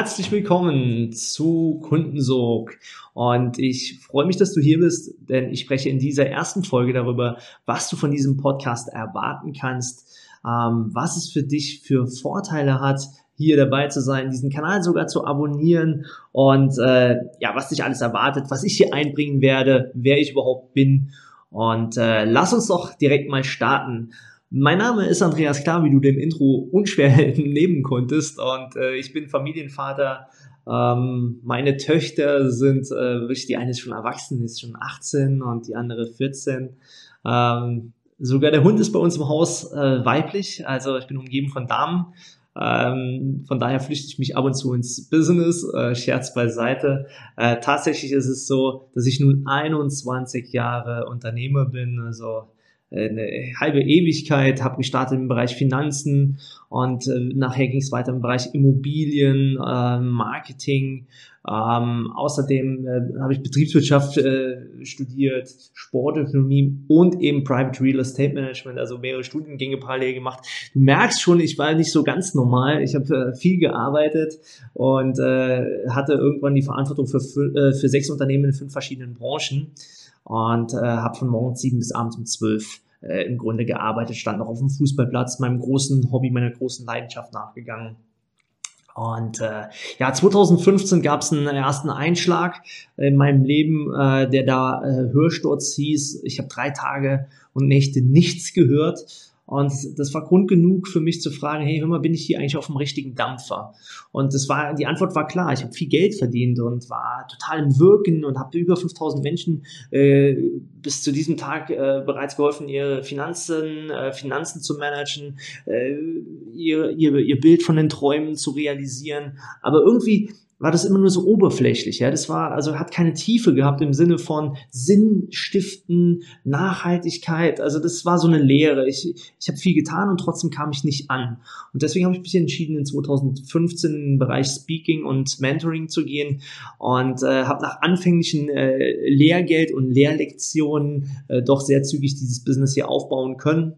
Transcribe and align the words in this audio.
Herzlich 0.00 0.32
willkommen 0.32 1.12
zu 1.12 1.78
Kundensog. 1.82 2.78
Und 3.12 3.58
ich 3.58 4.00
freue 4.00 4.24
mich, 4.24 4.38
dass 4.38 4.54
du 4.54 4.60
hier 4.62 4.78
bist, 4.78 5.14
denn 5.28 5.50
ich 5.50 5.60
spreche 5.60 5.90
in 5.90 5.98
dieser 5.98 6.24
ersten 6.26 6.64
Folge 6.64 6.94
darüber, 6.94 7.36
was 7.66 7.90
du 7.90 7.96
von 7.96 8.10
diesem 8.10 8.38
Podcast 8.38 8.88
erwarten 8.88 9.52
kannst, 9.52 10.08
ähm, 10.42 10.88
was 10.94 11.18
es 11.18 11.30
für 11.30 11.42
dich 11.42 11.82
für 11.82 12.06
Vorteile 12.06 12.80
hat, 12.80 13.02
hier 13.36 13.58
dabei 13.58 13.88
zu 13.88 14.00
sein, 14.00 14.30
diesen 14.30 14.48
Kanal 14.48 14.82
sogar 14.82 15.06
zu 15.06 15.26
abonnieren 15.26 16.06
und 16.32 16.78
äh, 16.78 17.16
ja, 17.38 17.54
was 17.54 17.68
dich 17.68 17.84
alles 17.84 18.00
erwartet, 18.00 18.46
was 18.48 18.64
ich 18.64 18.78
hier 18.78 18.94
einbringen 18.94 19.42
werde, 19.42 19.92
wer 19.92 20.16
ich 20.16 20.30
überhaupt 20.30 20.72
bin. 20.72 21.10
Und 21.50 21.98
äh, 21.98 22.24
lass 22.24 22.54
uns 22.54 22.68
doch 22.68 22.94
direkt 22.94 23.28
mal 23.28 23.44
starten. 23.44 24.12
Mein 24.52 24.78
Name 24.78 25.06
ist 25.06 25.22
Andreas 25.22 25.62
Klar, 25.62 25.84
wie 25.84 25.90
du 25.90 26.00
dem 26.00 26.18
Intro 26.18 26.68
unschwer 26.72 27.16
entnehmen 27.24 27.84
konntest. 27.84 28.40
Und 28.40 28.74
äh, 28.74 28.96
ich 28.96 29.12
bin 29.12 29.28
Familienvater. 29.28 30.26
Ähm, 30.68 31.38
meine 31.44 31.76
Töchter 31.76 32.50
sind, 32.50 32.86
äh, 32.90 33.20
wirklich 33.20 33.46
die 33.46 33.56
eine 33.56 33.70
ist 33.70 33.78
schon 33.78 33.92
erwachsen, 33.92 34.42
ist 34.42 34.60
schon 34.60 34.76
18 34.76 35.40
und 35.40 35.68
die 35.68 35.76
andere 35.76 36.04
14. 36.04 36.70
Ähm, 37.24 37.92
sogar 38.18 38.50
der 38.50 38.64
Hund 38.64 38.80
ist 38.80 38.90
bei 38.90 38.98
uns 38.98 39.16
im 39.16 39.28
Haus 39.28 39.72
äh, 39.72 40.04
weiblich, 40.04 40.66
also 40.66 40.96
ich 40.96 41.06
bin 41.06 41.16
umgeben 41.16 41.50
von 41.50 41.68
Damen. 41.68 42.06
Ähm, 42.60 43.44
von 43.46 43.60
daher 43.60 43.78
flüchte 43.78 44.08
ich 44.08 44.18
mich 44.18 44.36
ab 44.36 44.44
und 44.44 44.54
zu 44.54 44.74
ins 44.74 45.08
Business, 45.08 45.64
äh, 45.72 45.94
Scherz 45.94 46.34
beiseite. 46.34 47.06
Äh, 47.36 47.60
tatsächlich 47.60 48.10
ist 48.10 48.26
es 48.26 48.48
so, 48.48 48.90
dass 48.96 49.06
ich 49.06 49.20
nun 49.20 49.44
21 49.46 50.52
Jahre 50.52 51.06
Unternehmer 51.06 51.66
bin, 51.66 52.00
also 52.04 52.48
eine 52.92 53.52
halbe 53.58 53.80
Ewigkeit, 53.80 54.62
habe 54.62 54.78
gestartet 54.78 55.18
im 55.18 55.28
Bereich 55.28 55.54
Finanzen 55.54 56.38
und 56.68 57.06
äh, 57.06 57.20
nachher 57.34 57.68
ging 57.68 57.80
es 57.80 57.92
weiter 57.92 58.12
im 58.12 58.20
Bereich 58.20 58.52
Immobilien, 58.52 59.56
äh, 59.56 60.00
Marketing. 60.00 61.06
Ähm, 61.48 62.12
außerdem 62.14 62.86
äh, 62.86 63.20
habe 63.20 63.32
ich 63.32 63.42
Betriebswirtschaft 63.42 64.18
äh, 64.18 64.84
studiert, 64.84 65.48
Sportökonomie 65.72 66.84
und 66.88 67.20
eben 67.20 67.44
Private 67.44 67.82
Real 67.82 68.00
Estate 68.00 68.34
Management, 68.34 68.78
also 68.78 68.98
mehrere 68.98 69.24
Studiengänge 69.24 69.78
parallel 69.78 70.14
gemacht. 70.14 70.44
Du 70.74 70.80
merkst 70.80 71.22
schon, 71.22 71.40
ich 71.40 71.56
war 71.58 71.72
nicht 71.74 71.92
so 71.92 72.02
ganz 72.02 72.34
normal. 72.34 72.82
Ich 72.82 72.94
habe 72.94 73.32
äh, 73.32 73.36
viel 73.36 73.58
gearbeitet 73.58 74.38
und 74.74 75.18
äh, 75.18 75.88
hatte 75.88 76.12
irgendwann 76.12 76.54
die 76.54 76.62
Verantwortung 76.62 77.06
für, 77.06 77.18
äh, 77.18 77.72
für 77.72 77.88
sechs 77.88 78.10
Unternehmen 78.10 78.46
in 78.46 78.52
fünf 78.52 78.72
verschiedenen 78.72 79.14
Branchen 79.14 79.68
und 80.30 80.74
äh, 80.74 80.76
habe 80.76 81.18
von 81.18 81.26
morgens 81.26 81.60
sieben 81.60 81.78
bis 81.78 81.90
abends 81.90 82.16
um 82.16 82.24
zwölf 82.24 82.82
äh, 83.00 83.26
im 83.26 83.36
Grunde 83.36 83.64
gearbeitet, 83.64 84.14
stand 84.14 84.38
noch 84.38 84.46
auf 84.46 84.60
dem 84.60 84.70
Fußballplatz, 84.70 85.40
meinem 85.40 85.58
großen 85.58 86.12
Hobby, 86.12 86.30
meiner 86.30 86.52
großen 86.52 86.86
Leidenschaft 86.86 87.32
nachgegangen. 87.32 87.96
Und 88.94 89.40
äh, 89.40 89.64
ja, 89.98 90.12
2015 90.12 91.02
gab 91.02 91.22
es 91.22 91.32
einen 91.32 91.48
ersten 91.48 91.90
Einschlag 91.90 92.62
in 92.96 93.16
meinem 93.16 93.42
Leben, 93.42 93.92
äh, 93.92 94.30
der 94.30 94.44
da 94.44 94.84
äh, 94.84 95.12
Hörsturz 95.12 95.74
hieß. 95.74 96.22
Ich 96.22 96.38
habe 96.38 96.48
drei 96.48 96.70
Tage 96.70 97.26
und 97.52 97.66
Nächte 97.66 98.00
nichts 98.00 98.54
gehört 98.54 99.00
und 99.50 99.72
das 99.98 100.14
war 100.14 100.22
Grund 100.22 100.48
genug 100.48 100.86
für 100.86 101.00
mich 101.00 101.20
zu 101.20 101.32
fragen, 101.32 101.64
hey, 101.64 101.80
hör 101.80 101.88
mal, 101.88 101.98
bin 101.98 102.14
ich 102.14 102.24
hier 102.24 102.38
eigentlich 102.38 102.56
auf 102.56 102.66
dem 102.66 102.76
richtigen 102.76 103.16
Dampfer? 103.16 103.74
Und 104.12 104.32
das 104.32 104.48
war, 104.48 104.74
die 104.74 104.86
Antwort 104.86 105.16
war 105.16 105.26
klar. 105.26 105.52
Ich 105.52 105.64
habe 105.64 105.72
viel 105.72 105.88
Geld 105.88 106.14
verdient 106.14 106.60
und 106.60 106.88
war 106.88 107.26
total 107.28 107.64
im 107.64 107.76
Wirken 107.76 108.24
und 108.24 108.38
habe 108.38 108.56
über 108.56 108.76
5000 108.76 109.24
Menschen 109.24 109.64
äh, 109.90 110.36
bis 110.80 111.02
zu 111.02 111.10
diesem 111.10 111.36
Tag 111.36 111.68
äh, 111.68 112.00
bereits 112.06 112.36
geholfen, 112.36 112.68
ihre 112.68 113.02
Finanzen, 113.02 113.90
äh, 113.90 114.12
Finanzen 114.12 114.60
zu 114.60 114.78
managen, 114.78 115.40
äh, 115.66 115.96
ihr, 116.52 116.90
ihr, 116.90 117.16
ihr 117.16 117.40
Bild 117.40 117.64
von 117.64 117.74
den 117.74 117.88
Träumen 117.88 118.36
zu 118.36 118.52
realisieren. 118.52 119.38
Aber 119.62 119.80
irgendwie 119.80 120.30
war 120.60 120.70
das 120.70 120.84
immer 120.84 120.98
nur 120.98 121.08
so 121.08 121.26
oberflächlich. 121.26 121.98
Ja, 122.00 122.10
das 122.10 122.28
war 122.28 122.52
also 122.52 122.78
hat 122.78 122.92
keine 122.92 123.14
Tiefe 123.14 123.54
gehabt 123.54 123.80
im 123.80 123.94
Sinne 123.94 124.18
von 124.18 124.56
Sinn 124.70 125.26
stiften, 125.30 126.22
Nachhaltigkeit. 126.44 127.60
Also 127.60 127.80
das 127.80 128.04
war 128.04 128.18
so 128.18 128.28
eine 128.28 128.38
Lehre. 128.38 128.86
Ich, 128.86 129.14
ich 129.40 129.48
habe 129.48 129.58
viel 129.58 129.74
getan 129.74 130.10
und 130.10 130.18
trotzdem 130.18 130.50
kam 130.50 130.70
ich 130.70 130.84
nicht 130.84 131.10
an. 131.10 131.38
Und 131.72 131.82
deswegen 131.82 132.04
habe 132.04 132.14
ich 132.14 132.20
mich 132.20 132.34
entschieden, 132.34 132.76
in 132.76 132.84
2015 132.84 133.90
in 133.90 133.96
den 133.96 134.18
Bereich 134.18 134.48
Speaking 134.48 135.04
und 135.04 135.40
Mentoring 135.40 135.88
zu 135.88 136.04
gehen 136.04 136.42
und 136.78 137.22
äh, 137.22 137.44
habe 137.44 137.62
nach 137.62 137.80
anfänglichen 137.80 138.50
äh, 138.50 139.08
Lehrgeld 139.08 139.72
und 139.72 139.90
Lehrlektionen 139.90 141.10
äh, 141.28 141.42
doch 141.42 141.62
sehr 141.62 141.82
zügig 141.82 142.16
dieses 142.16 142.44
Business 142.44 142.74
hier 142.74 142.90
aufbauen 142.90 143.38
können 143.38 143.76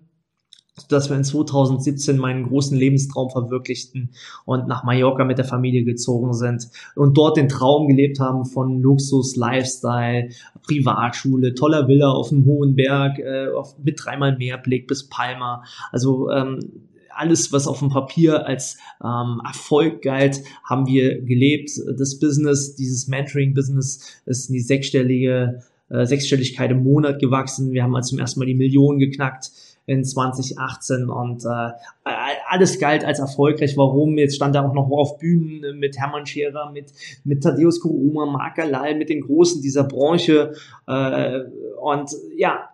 dass 0.88 1.10
wir 1.10 1.16
in 1.16 1.24
2017 1.24 2.16
meinen 2.16 2.44
großen 2.44 2.76
Lebenstraum 2.76 3.30
verwirklichten 3.30 4.10
und 4.46 4.68
nach 4.68 4.84
Mallorca 4.84 5.24
mit 5.24 5.36
der 5.36 5.44
Familie 5.44 5.84
gezogen 5.84 6.32
sind 6.32 6.68
und 6.96 7.16
dort 7.16 7.36
den 7.36 7.48
Traum 7.48 7.88
gelebt 7.88 8.20
haben 8.20 8.46
von 8.46 8.80
Luxus, 8.80 9.36
Lifestyle, 9.36 10.30
Privatschule, 10.62 11.54
toller 11.54 11.88
Villa 11.88 12.10
auf 12.10 12.30
dem 12.30 12.46
hohen 12.46 12.74
Berg, 12.74 13.18
äh, 13.18 13.48
mit 13.82 14.02
dreimal 14.02 14.36
mehr 14.38 14.56
Blick 14.56 14.86
bis 14.86 15.08
Palma. 15.08 15.62
Also 15.90 16.30
ähm, 16.30 16.60
alles, 17.14 17.52
was 17.52 17.66
auf 17.66 17.80
dem 17.80 17.90
Papier 17.90 18.46
als 18.46 18.78
ähm, 19.04 19.42
Erfolg 19.44 20.00
galt, 20.00 20.40
haben 20.64 20.86
wir 20.86 21.20
gelebt. 21.20 21.70
Das 21.98 22.18
Business, 22.18 22.74
dieses 22.76 23.08
Mentoring-Business 23.08 24.22
ist 24.24 24.48
in 24.48 24.54
die 24.54 24.60
sechsstellige 24.60 25.60
äh, 25.90 26.06
Sechsstelligkeit 26.06 26.70
im 26.70 26.82
Monat 26.82 27.20
gewachsen. 27.20 27.72
Wir 27.72 27.82
haben 27.82 27.94
also 27.94 28.10
zum 28.10 28.18
ersten 28.18 28.40
Mal 28.40 28.46
die 28.46 28.54
Millionen 28.54 28.98
geknackt 28.98 29.50
in 29.86 30.04
2018 30.04 31.08
und 31.08 31.44
äh, 31.44 31.70
alles 32.48 32.78
galt 32.78 33.04
als 33.04 33.18
erfolgreich. 33.18 33.76
Warum? 33.76 34.16
Jetzt 34.18 34.36
stand 34.36 34.54
er 34.54 34.68
auch 34.68 34.74
noch 34.74 34.90
auf 34.90 35.18
Bühnen 35.18 35.78
mit 35.78 35.98
Hermann 35.98 36.26
Scherer, 36.26 36.70
mit, 36.70 36.92
mit 37.24 37.42
Thaddeus 37.42 37.80
Koroma, 37.80 38.26
Mark 38.26 38.58
Alal, 38.58 38.94
mit 38.94 39.08
den 39.08 39.22
Großen 39.22 39.60
dieser 39.60 39.84
Branche 39.84 40.54
äh, 40.86 41.40
und 41.80 42.10
ja, 42.36 42.68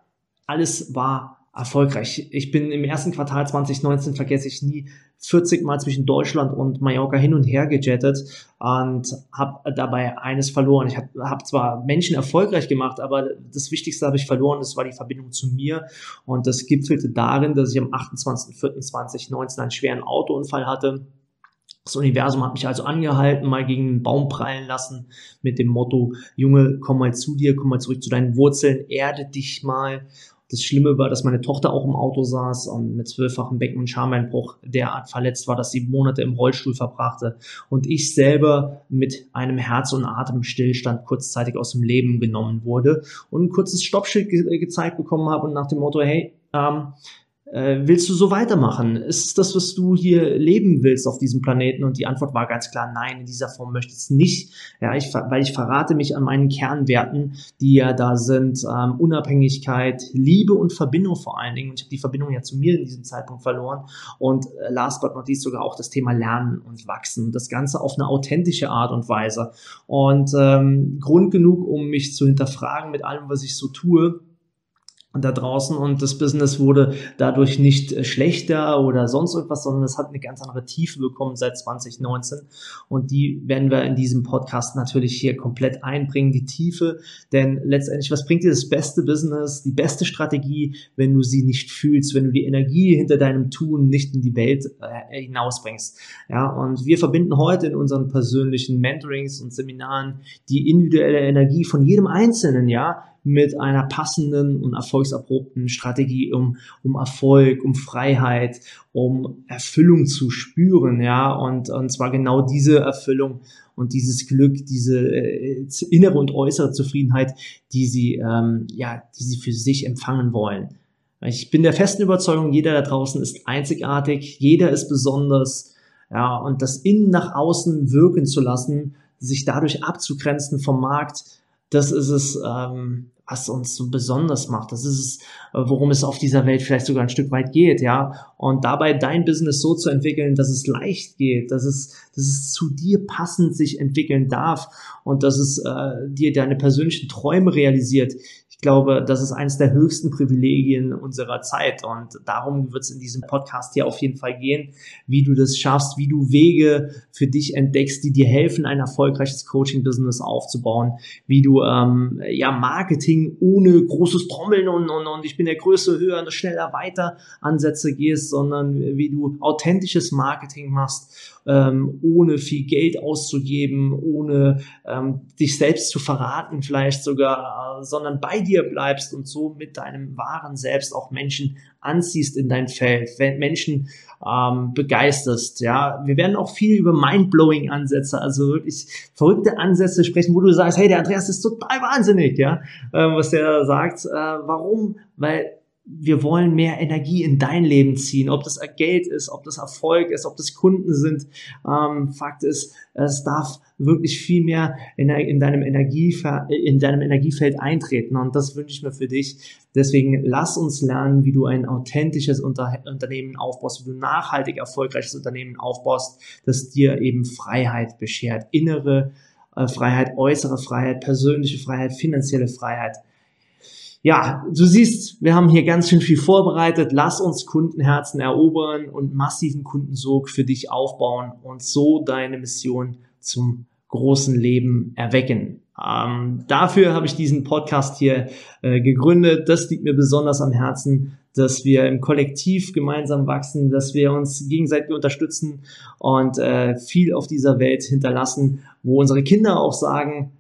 alles 0.47 0.95
war 0.95 1.38
erfolgreich. 1.59 2.29
Ich 2.31 2.53
bin 2.53 2.71
im 2.71 2.85
ersten 2.85 3.11
Quartal 3.11 3.47
2019, 3.47 4.15
vergesse 4.15 4.47
ich 4.47 4.63
nie, 4.63 4.89
40 5.19 5.65
Mal 5.65 5.81
zwischen 5.81 6.07
Deutschland 6.07 6.57
und 6.57 6.81
Mallorca 6.81 7.17
hin 7.17 7.35
und 7.35 7.43
her 7.43 7.67
gejettet 7.67 8.19
und 8.61 9.09
habe 9.33 9.75
dabei 9.75 10.17
eines 10.19 10.51
verloren. 10.51 10.87
Ich 10.87 10.97
habe 10.97 11.09
hab 11.21 11.45
zwar 11.45 11.85
Menschen 11.85 12.15
erfolgreich 12.15 12.69
gemacht, 12.69 13.01
aber 13.01 13.31
das 13.53 13.73
Wichtigste 13.73 14.07
habe 14.07 14.17
ich 14.17 14.27
verloren, 14.27 14.61
das 14.61 14.77
war 14.77 14.85
die 14.85 14.93
Verbindung 14.93 15.33
zu 15.33 15.49
mir 15.49 15.87
und 16.25 16.47
das 16.47 16.67
gipfelte 16.67 17.11
darin, 17.11 17.55
dass 17.55 17.75
ich 17.75 17.81
am 17.81 17.93
28.04.2019 17.93 19.59
einen 19.59 19.71
schweren 19.73 20.03
Autounfall 20.05 20.67
hatte. 20.67 21.07
Das 21.85 21.97
Universum 21.97 22.45
hat 22.45 22.53
mich 22.53 22.67
also 22.67 22.85
angehalten, 22.85 23.49
mal 23.49 23.65
gegen 23.65 23.89
einen 23.89 24.03
Baum 24.03 24.29
prallen 24.29 24.69
lassen 24.69 25.09
mit 25.43 25.59
dem 25.59 25.69
Motto, 25.69 26.13
Junge, 26.37 26.79
komm 26.81 26.99
mal 26.99 27.15
zu 27.15 27.35
dir, 27.35 27.57
komm 27.57 27.71
mal 27.71 27.81
zurück 27.81 28.03
zu 28.03 28.11
deinen 28.11 28.37
Wurzeln, 28.37 28.85
erde 28.89 29.25
dich 29.25 29.65
mal. 29.65 30.07
Das 30.51 30.63
Schlimme 30.63 30.97
war, 30.97 31.11
dass 31.11 31.25
meine 31.25 31.43
Tochter 31.43 31.73
auch 31.73 31.85
im 31.85 31.95
Auto 31.95 32.23
saß 32.23 32.69
und 32.69 32.97
mit 32.97 33.07
zwölffachem 33.07 33.59
Becken- 33.59 33.79
und 33.79 33.91
Schameinbruch 33.91 34.57
derart 34.65 35.11
verletzt 35.11 35.47
war, 35.47 35.57
dass 35.57 35.71
sie 35.71 35.83
Monate 35.83 36.23
im 36.23 36.33
Rollstuhl 36.33 36.75
verbrachte. 36.75 37.37
Und 37.69 37.87
ich 37.87 38.15
selber 38.15 38.83
mit 38.89 39.27
einem 39.33 39.59
Herz- 39.59 39.93
und 39.93 40.05
Atemstillstand 40.05 41.05
kurzzeitig 41.05 41.57
aus 41.57 41.73
dem 41.73 41.83
Leben 41.83 42.19
genommen 42.19 42.65
wurde 42.65 43.03
und 43.31 43.45
ein 43.45 43.51
kurzes 43.51 43.83
Stoppschild 43.83 44.31
ge 44.31 44.59
gezeigt 44.59 44.97
bekommen 44.97 45.29
habe 45.29 45.47
und 45.47 45.53
nach 45.53 45.69
dem 45.69 45.81
Motto, 45.81 46.01
hey, 46.01 46.33
ähm, 46.55 46.95
äh, 47.53 47.81
willst 47.87 48.09
du 48.09 48.15
so 48.15 48.31
weitermachen? 48.31 48.97
Ist 48.97 49.27
es 49.27 49.35
das, 49.35 49.55
was 49.57 49.75
du 49.75 49.97
hier 49.97 50.39
leben 50.39 50.83
willst 50.83 51.07
auf 51.07 51.19
diesem 51.19 51.41
Planeten? 51.41 51.85
Und 51.85 51.99
die 51.99 52.07
Antwort 52.07 52.35
war 52.35 52.47
ganz 52.47 52.71
klar, 52.71 52.93
nein, 52.93 53.21
in 53.21 53.27
dieser 53.27 53.49
Form 53.49 53.73
möchte 53.73 53.93
ich 53.93 53.99
es 53.99 54.11
nicht. 54.11 54.53
Ja, 54.81 54.95
ich, 54.95 55.13
weil 55.15 55.43
ich 55.43 55.53
verrate 55.53 55.95
mich 55.95 56.17
an 56.17 56.25
meinen 56.25 56.49
Kernwerten, 56.49 57.37
die 57.61 57.75
ja 57.75 57.93
da 57.93 58.17
sind, 58.17 58.63
ähm, 58.65 58.97
Unabhängigkeit, 58.99 60.03
Liebe 60.13 60.53
und 60.53 60.73
Verbindung 60.73 61.17
vor 61.17 61.41
allen 61.41 61.55
Dingen. 61.55 61.71
Und 61.71 61.81
ich 61.81 61.85
habe 61.85 61.91
die 61.91 61.99
Verbindung 61.99 62.33
ja 62.33 62.43
zu 62.43 62.59
mir 62.59 62.79
in 62.79 62.85
diesem 62.85 63.05
Zeitpunkt 63.05 63.43
verloren. 63.43 63.87
Und 64.19 64.47
äh, 64.47 64.71
last 64.71 65.01
but 65.01 65.15
not 65.15 65.29
least 65.29 65.43
sogar 65.43 65.63
auch 65.63 65.77
das 65.77 65.91
Thema 65.91 66.13
Lernen 66.13 66.59
und 66.59 66.87
Wachsen. 66.87 67.33
Das 67.33 67.49
Ganze 67.49 67.81
auf 67.81 67.95
eine 67.99 68.09
authentische 68.09 68.69
Art 68.69 68.93
und 68.93 69.09
Weise. 69.09 69.53
Und 69.87 70.33
ähm, 70.39 70.99
Grund 71.01 71.31
genug, 71.31 71.67
um 71.67 71.87
mich 71.87 72.15
zu 72.15 72.27
hinterfragen 72.27 72.91
mit 72.91 73.05
allem, 73.05 73.29
was 73.29 73.43
ich 73.43 73.57
so 73.57 73.69
tue 73.69 74.21
da 75.15 75.33
draußen 75.33 75.75
und 75.75 76.03
das 76.03 76.19
Business 76.19 76.61
wurde 76.61 76.95
dadurch 77.17 77.59
nicht 77.59 77.93
äh, 77.93 78.05
schlechter 78.05 78.85
oder 78.85 79.09
sonst 79.09 79.35
irgendwas, 79.35 79.65
sondern 79.65 79.83
es 79.83 79.97
hat 79.97 80.09
eine 80.09 80.21
ganz 80.21 80.43
andere 80.43 80.67
Tiefe 80.67 81.01
bekommen 81.01 81.35
seit 81.35 81.57
2019 81.57 82.41
und 82.89 83.11
die 83.11 83.43
werden 83.47 83.71
wir 83.71 83.83
in 83.85 83.97
diesem 83.97 84.23
Podcast 84.23 84.77
natürlich 84.77 85.19
hier 85.19 85.37
komplett 85.37 85.83
einbringen, 85.83 86.31
die 86.31 86.45
Tiefe, 86.45 86.99
denn 87.33 87.59
letztendlich, 87.65 88.11
was 88.11 88.27
bringt 88.27 88.45
dir 88.45 88.51
das 88.51 88.69
beste 88.69 89.03
Business, 89.03 89.63
die 89.63 89.73
beste 89.73 90.05
Strategie, 90.05 90.77
wenn 90.97 91.15
du 91.15 91.23
sie 91.23 91.43
nicht 91.43 91.71
fühlst, 91.71 92.15
wenn 92.15 92.25
du 92.25 92.31
die 92.31 92.45
Energie 92.45 92.95
hinter 92.95 93.17
deinem 93.17 93.51
Tun 93.51 93.89
nicht 93.89 94.15
in 94.15 94.21
die 94.21 94.37
Welt 94.37 94.67
äh, 94.81 95.23
hinausbringst, 95.23 95.99
ja, 96.29 96.51
und 96.51 96.85
wir 96.85 96.99
verbinden 96.99 97.39
heute 97.39 97.67
in 97.67 97.75
unseren 97.75 98.09
persönlichen 98.09 98.79
Mentorings 98.79 99.41
und 99.41 99.55
Seminaren 99.55 100.21
die 100.51 100.69
individuelle 100.69 101.21
Energie 101.21 101.65
von 101.65 101.83
jedem 101.83 102.07
Einzelnen, 102.07 102.69
ja, 102.69 103.05
mit 103.29 103.61
einer 103.61 103.85
passenden 103.85 104.57
und 104.63 104.73
erfolgserprobten 104.73 105.69
Strategie, 105.69 106.33
um, 106.33 106.57
um 106.83 106.95
Erfolg, 106.95 107.63
um 107.63 107.75
Freiheit, 107.75 108.61
um 108.93 109.45
Erfüllung 109.49 110.07
zu 110.07 110.31
spüren, 110.31 111.03
ja, 111.03 111.31
und, 111.31 111.69
und 111.69 111.93
zwar 111.93 112.11
genau 112.11 112.41
diese 112.41 112.79
Erfüllung 112.79 113.41
und 113.75 113.93
dieses 113.93 114.27
Glück, 114.27 114.65
diese 114.65 114.99
äh, 114.99 115.67
innere 115.91 116.19
und 116.19 116.33
äußere 116.33 116.73
Zufriedenheit, 116.73 117.35
die 117.73 117.87
sie, 117.87 118.15
ähm, 118.15 118.67
ja, 118.73 119.03
die 119.19 119.25
sie 119.25 119.37
für 119.37 119.53
sich 119.53 119.87
empfangen 119.87 120.33
wollen. 120.33 120.79
Ich 121.21 121.51
bin 121.51 121.63
der 121.63 121.75
festen 121.75 122.03
Überzeugung, 122.03 122.53
jeder 122.55 122.73
da 122.73 122.81
draußen 122.81 123.21
ist 123.21 123.47
einzigartig, 123.47 124.39
jeder 124.41 124.71
ist 124.71 124.89
besonders, 124.89 125.75
ja, 126.11 126.37
und 126.39 126.63
das 126.63 126.79
innen 126.79 127.11
nach 127.11 127.35
außen 127.35 127.93
wirken 127.93 128.25
zu 128.25 128.41
lassen, 128.41 128.95
sich 129.19 129.45
dadurch 129.45 129.85
abzugrenzen 129.85 130.61
vom 130.61 130.81
Markt, 130.81 131.38
das 131.71 131.93
ist 131.93 132.09
es, 132.09 132.39
ähm, 132.45 133.11
was 133.29 133.49
uns 133.49 133.77
so 133.77 133.91
besonders 133.91 134.49
macht. 134.49 134.73
Das 134.73 134.85
ist 134.85 134.99
es, 134.99 135.19
äh, 135.53 135.69
worum 135.69 135.91
es 135.91 136.03
auf 136.03 136.19
dieser 136.19 136.47
Welt 136.47 136.63
vielleicht 136.63 136.87
sogar 136.87 137.03
ein 137.03 137.09
Stück 137.09 137.31
weit 137.31 137.53
geht, 137.53 137.81
ja. 137.81 138.13
Und 138.37 138.65
dabei 138.65 138.95
dein 138.95 139.25
Business 139.25 139.61
so 139.61 139.75
zu 139.75 139.91
entwickeln, 139.91 140.35
dass 140.35 140.49
es 140.49 140.67
leicht 140.67 141.19
geht, 141.19 141.51
dass 141.51 141.65
es, 141.65 141.95
dass 142.15 142.25
es 142.25 142.53
zu 142.53 142.71
dir 142.71 143.07
passend 143.07 143.55
sich 143.55 143.79
entwickeln 143.81 144.29
darf 144.29 144.69
und 145.05 145.23
dass 145.23 145.39
es 145.39 145.59
äh, 145.59 146.09
dir 146.09 146.33
deine 146.33 146.57
persönlichen 146.57 147.09
Träume 147.09 147.55
realisiert. 147.55 148.15
Ich 148.61 148.63
glaube, 148.63 149.05
das 149.07 149.23
ist 149.23 149.31
eines 149.31 149.57
der 149.57 149.71
höchsten 149.71 150.11
Privilegien 150.11 150.93
unserer 150.93 151.43
Zeit 151.43 151.85
und 151.85 152.19
darum 152.27 152.73
wird 152.73 152.83
es 152.83 152.91
in 152.91 152.99
diesem 152.99 153.23
Podcast 153.23 153.75
hier 153.75 153.87
auf 153.87 153.99
jeden 153.99 154.17
Fall 154.17 154.37
gehen, 154.37 154.71
wie 155.07 155.23
du 155.23 155.35
das 155.35 155.57
schaffst, 155.57 155.97
wie 155.97 156.09
du 156.09 156.33
Wege 156.33 156.91
für 157.13 157.29
dich 157.29 157.55
entdeckst, 157.55 158.03
die 158.03 158.11
dir 158.11 158.27
helfen, 158.27 158.67
ein 158.67 158.81
erfolgreiches 158.81 159.47
Coaching-Business 159.47 160.21
aufzubauen, 160.21 160.95
wie 161.29 161.41
du 161.41 161.63
ähm, 161.63 162.21
ja 162.29 162.51
Marketing 162.51 163.37
ohne 163.39 163.85
großes 163.85 164.27
Trommeln 164.27 164.67
und, 164.67 164.91
und, 164.91 165.07
und 165.07 165.25
ich 165.25 165.37
bin 165.37 165.47
der 165.47 165.55
Größte, 165.55 166.01
höher 166.01 166.29
schneller 166.33 166.73
weiter 166.73 167.17
Ansätze 167.41 167.95
gehst, 167.95 168.29
sondern 168.29 168.75
wie 168.75 169.09
du 169.09 169.37
authentisches 169.39 170.11
Marketing 170.11 170.73
machst 170.73 171.39
ähm, 171.49 171.99
ohne 172.03 172.39
viel 172.39 172.67
Geld 172.67 173.03
auszugeben, 173.03 173.93
ohne 173.95 174.61
ähm, 174.87 175.23
dich 175.41 175.57
selbst 175.57 175.91
zu 175.91 175.99
verraten 175.99 176.63
vielleicht 176.63 177.03
sogar, 177.03 177.83
sondern 177.83 178.21
bei 178.21 178.41
dir 178.49 178.63
bleibst 178.65 179.15
und 179.15 179.29
so 179.29 179.55
mit 179.59 179.77
deinem 179.77 180.17
wahren 180.17 180.57
Selbst 180.57 180.95
auch 180.95 181.11
Menschen 181.11 181.57
anziehst 181.81 182.37
in 182.37 182.49
dein 182.49 182.69
Feld, 182.69 183.11
wenn 183.19 183.39
Menschen 183.39 183.89
ähm, 184.27 184.73
begeisterst. 184.75 185.61
Ja, 185.61 186.03
wir 186.05 186.17
werden 186.17 186.37
auch 186.37 186.51
viel 186.51 186.77
über 186.77 186.93
mindblowing 186.93 187.71
Ansätze, 187.71 188.21
also 188.21 188.49
wirklich 188.49 189.11
verrückte 189.15 189.59
Ansätze 189.59 190.05
sprechen, 190.05 190.35
wo 190.35 190.41
du 190.41 190.53
sagst, 190.53 190.79
hey, 190.79 190.89
der 190.89 190.99
Andreas 190.99 191.29
ist 191.29 191.43
total 191.43 191.81
wahnsinnig, 191.81 192.39
ja, 192.39 192.63
ähm, 192.93 193.15
was 193.15 193.31
der 193.31 193.65
sagt. 193.65 194.05
Äh, 194.07 194.09
warum? 194.11 194.97
Weil 195.17 195.58
wir 195.91 196.23
wollen 196.23 196.55
mehr 196.55 196.81
Energie 196.81 197.25
in 197.25 197.39
dein 197.39 197.65
Leben 197.65 197.97
ziehen, 197.97 198.29
ob 198.29 198.45
das 198.45 198.61
Geld 198.77 199.07
ist, 199.07 199.31
ob 199.31 199.45
das 199.45 199.57
Erfolg 199.57 200.11
ist, 200.11 200.27
ob 200.27 200.37
das 200.37 200.55
Kunden 200.55 200.93
sind. 200.95 201.27
Ähm, 201.67 202.13
Fakt 202.13 202.45
ist, 202.45 202.75
es 202.93 203.25
darf 203.25 203.61
wirklich 203.79 204.21
viel 204.21 204.45
mehr 204.45 204.77
in, 204.97 205.09
in, 205.09 205.41
deinem 205.41 205.63
in 205.63 206.79
deinem 206.79 207.01
Energiefeld 207.01 207.59
eintreten 207.59 208.17
und 208.17 208.37
das 208.37 208.55
wünsche 208.55 208.75
ich 208.75 208.83
mir 208.83 208.93
für 208.93 209.09
dich. 209.09 209.59
Deswegen 209.75 210.25
lass 210.25 210.59
uns 210.59 210.83
lernen, 210.83 211.25
wie 211.25 211.33
du 211.33 211.47
ein 211.47 211.65
authentisches 211.65 212.41
Unter 212.41 212.83
Unternehmen 212.87 213.37
aufbaust, 213.37 213.87
wie 213.87 213.91
du 213.91 213.97
nachhaltig 213.97 214.59
erfolgreiches 214.59 215.15
Unternehmen 215.15 215.59
aufbaust, 215.59 216.21
das 216.45 216.69
dir 216.69 217.01
eben 217.01 217.25
Freiheit 217.25 217.99
beschert, 217.99 218.47
innere 218.51 219.13
äh, 219.57 219.67
Freiheit, 219.69 220.17
äußere 220.17 220.59
Freiheit, 220.59 221.01
persönliche 221.01 221.59
Freiheit, 221.59 221.95
finanzielle 221.95 222.49
Freiheit 222.49 222.99
ja, 224.03 224.45
du 224.55 224.65
siehst, 224.65 225.21
wir 225.23 225.35
haben 225.35 225.49
hier 225.49 225.65
ganz 225.65 225.89
schön 225.89 226.01
viel 226.01 226.17
vorbereitet. 226.17 226.93
Lass 226.93 227.21
uns 227.21 227.47
Kundenherzen 227.47 228.21
erobern 228.21 228.89
und 228.89 229.15
massiven 229.15 229.65
Kundensog 229.65 230.31
für 230.31 230.45
dich 230.45 230.71
aufbauen 230.71 231.33
und 231.43 231.63
so 231.63 232.05
deine 232.05 232.39
Mission 232.39 232.99
zum 233.19 233.67
großen 233.89 234.39
Leben 234.39 234.93
erwecken. 234.97 235.63
Ähm, 235.85 236.45
dafür 236.47 236.93
habe 236.93 237.07
ich 237.07 237.17
diesen 237.17 237.45
Podcast 237.45 237.99
hier 237.99 238.29
äh, 238.63 238.81
gegründet. 238.81 239.49
Das 239.49 239.69
liegt 239.71 239.85
mir 239.85 239.95
besonders 239.95 240.41
am 240.41 240.53
Herzen, 240.53 241.19
dass 241.35 241.65
wir 241.65 241.87
im 241.87 242.01
Kollektiv 242.01 242.73
gemeinsam 242.73 243.27
wachsen, 243.27 243.71
dass 243.71 243.95
wir 243.95 244.13
uns 244.13 244.49
gegenseitig 244.49 244.91
unterstützen 244.91 245.63
und 245.99 246.39
äh, 246.39 246.77
viel 246.77 247.15
auf 247.15 247.27
dieser 247.27 247.59
Welt 247.59 247.83
hinterlassen, 247.83 248.61
wo 248.83 249.01
unsere 249.01 249.23
Kinder 249.23 249.61
auch 249.61 249.73
sagen, 249.73 250.33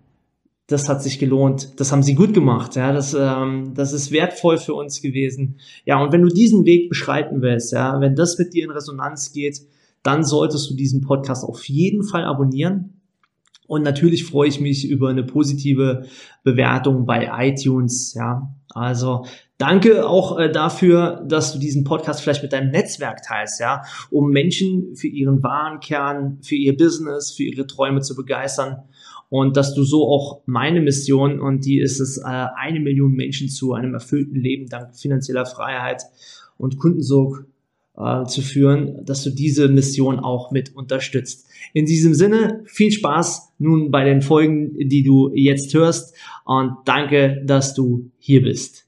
das 0.68 0.88
hat 0.88 1.02
sich 1.02 1.18
gelohnt, 1.18 1.80
das 1.80 1.92
haben 1.92 2.02
sie 2.02 2.14
gut 2.14 2.34
gemacht, 2.34 2.76
ja, 2.76 2.92
das, 2.92 3.16
ähm, 3.18 3.72
das 3.74 3.94
ist 3.94 4.12
wertvoll 4.12 4.58
für 4.58 4.74
uns 4.74 5.00
gewesen. 5.00 5.56
Ja, 5.86 6.00
und 6.00 6.12
wenn 6.12 6.20
du 6.20 6.28
diesen 6.28 6.66
Weg 6.66 6.90
beschreiten 6.90 7.40
willst, 7.40 7.72
ja, 7.72 8.00
wenn 8.00 8.14
das 8.14 8.38
mit 8.38 8.52
dir 8.52 8.64
in 8.64 8.70
Resonanz 8.70 9.32
geht, 9.32 9.62
dann 10.02 10.24
solltest 10.24 10.70
du 10.70 10.74
diesen 10.74 11.00
Podcast 11.00 11.42
auf 11.42 11.64
jeden 11.64 12.04
Fall 12.04 12.24
abonnieren. 12.24 13.00
Und 13.66 13.82
natürlich 13.82 14.26
freue 14.26 14.48
ich 14.48 14.60
mich 14.60 14.88
über 14.88 15.08
eine 15.08 15.24
positive 15.24 16.04
Bewertung 16.44 17.06
bei 17.06 17.30
iTunes, 17.48 18.12
ja. 18.14 18.54
Also 18.74 19.24
danke 19.58 20.08
auch 20.08 20.38
äh, 20.38 20.50
dafür, 20.50 21.24
dass 21.26 21.52
du 21.52 21.58
diesen 21.58 21.84
Podcast 21.84 22.22
vielleicht 22.22 22.42
mit 22.42 22.52
deinem 22.52 22.70
Netzwerk 22.70 23.22
teilst, 23.22 23.60
ja, 23.60 23.82
um 24.10 24.30
Menschen 24.30 24.96
für 24.96 25.08
ihren 25.08 25.42
wahren 25.42 25.80
Kern, 25.80 26.38
für 26.42 26.56
ihr 26.56 26.76
Business, 26.76 27.32
für 27.32 27.42
ihre 27.42 27.66
Träume 27.66 28.00
zu 28.00 28.14
begeistern 28.14 28.84
und 29.28 29.56
dass 29.56 29.74
du 29.74 29.82
so 29.84 30.08
auch 30.08 30.42
meine 30.46 30.80
Mission 30.80 31.40
und 31.40 31.64
die 31.64 31.80
ist 31.80 32.00
es, 32.00 32.18
äh, 32.18 32.22
eine 32.24 32.80
Million 32.80 33.12
Menschen 33.12 33.48
zu 33.48 33.74
einem 33.74 33.94
erfüllten 33.94 34.36
Leben 34.36 34.68
dank 34.68 34.96
finanzieller 34.96 35.44
Freiheit 35.44 36.02
und 36.56 36.78
Kundensog 36.78 37.44
äh, 37.96 38.24
zu 38.24 38.42
führen, 38.42 39.04
dass 39.04 39.24
du 39.24 39.30
diese 39.30 39.68
Mission 39.68 40.18
auch 40.18 40.50
mit 40.50 40.74
unterstützt. 40.74 41.46
In 41.74 41.84
diesem 41.84 42.14
Sinne, 42.14 42.62
viel 42.66 42.90
Spaß 42.90 43.54
nun 43.58 43.90
bei 43.90 44.04
den 44.04 44.22
Folgen, 44.22 44.76
die 44.78 45.02
du 45.02 45.30
jetzt 45.34 45.74
hörst 45.74 46.14
und 46.44 46.76
danke, 46.86 47.42
dass 47.44 47.74
du 47.74 48.10
hier 48.18 48.42
bist. 48.42 48.87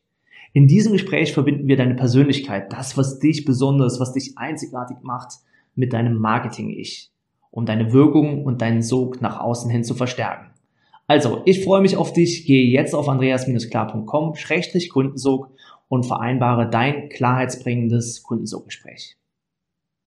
In 0.53 0.67
diesem 0.67 0.93
Gespräch 0.93 1.33
verbinden 1.33 1.67
wir 1.67 1.77
deine 1.77 1.95
Persönlichkeit, 1.95 2.73
das, 2.73 2.97
was 2.97 3.19
dich 3.19 3.45
besonders, 3.45 3.99
was 3.99 4.13
dich 4.13 4.37
einzigartig 4.37 4.97
macht, 5.01 5.39
mit 5.75 5.93
deinem 5.93 6.17
Marketing-Ich 6.17 7.11
um 7.51 7.65
deine 7.65 7.93
Wirkung 7.93 8.43
und 8.45 8.61
deinen 8.61 8.81
Sog 8.81 9.21
nach 9.21 9.39
außen 9.39 9.69
hin 9.69 9.83
zu 9.83 9.93
verstärken. 9.93 10.47
Also, 11.05 11.43
ich 11.45 11.63
freue 11.63 11.81
mich 11.81 11.95
auf 11.97 12.13
dich. 12.13 12.45
Gehe 12.45 12.65
jetzt 12.65 12.95
auf 12.95 13.07
andreas-klar.com-kundensog 13.09 15.49
und 15.89 16.05
vereinbare 16.05 16.69
dein 16.69 17.09
klarheitsbringendes 17.09 18.23
Kundensoggespräch. 18.23 19.17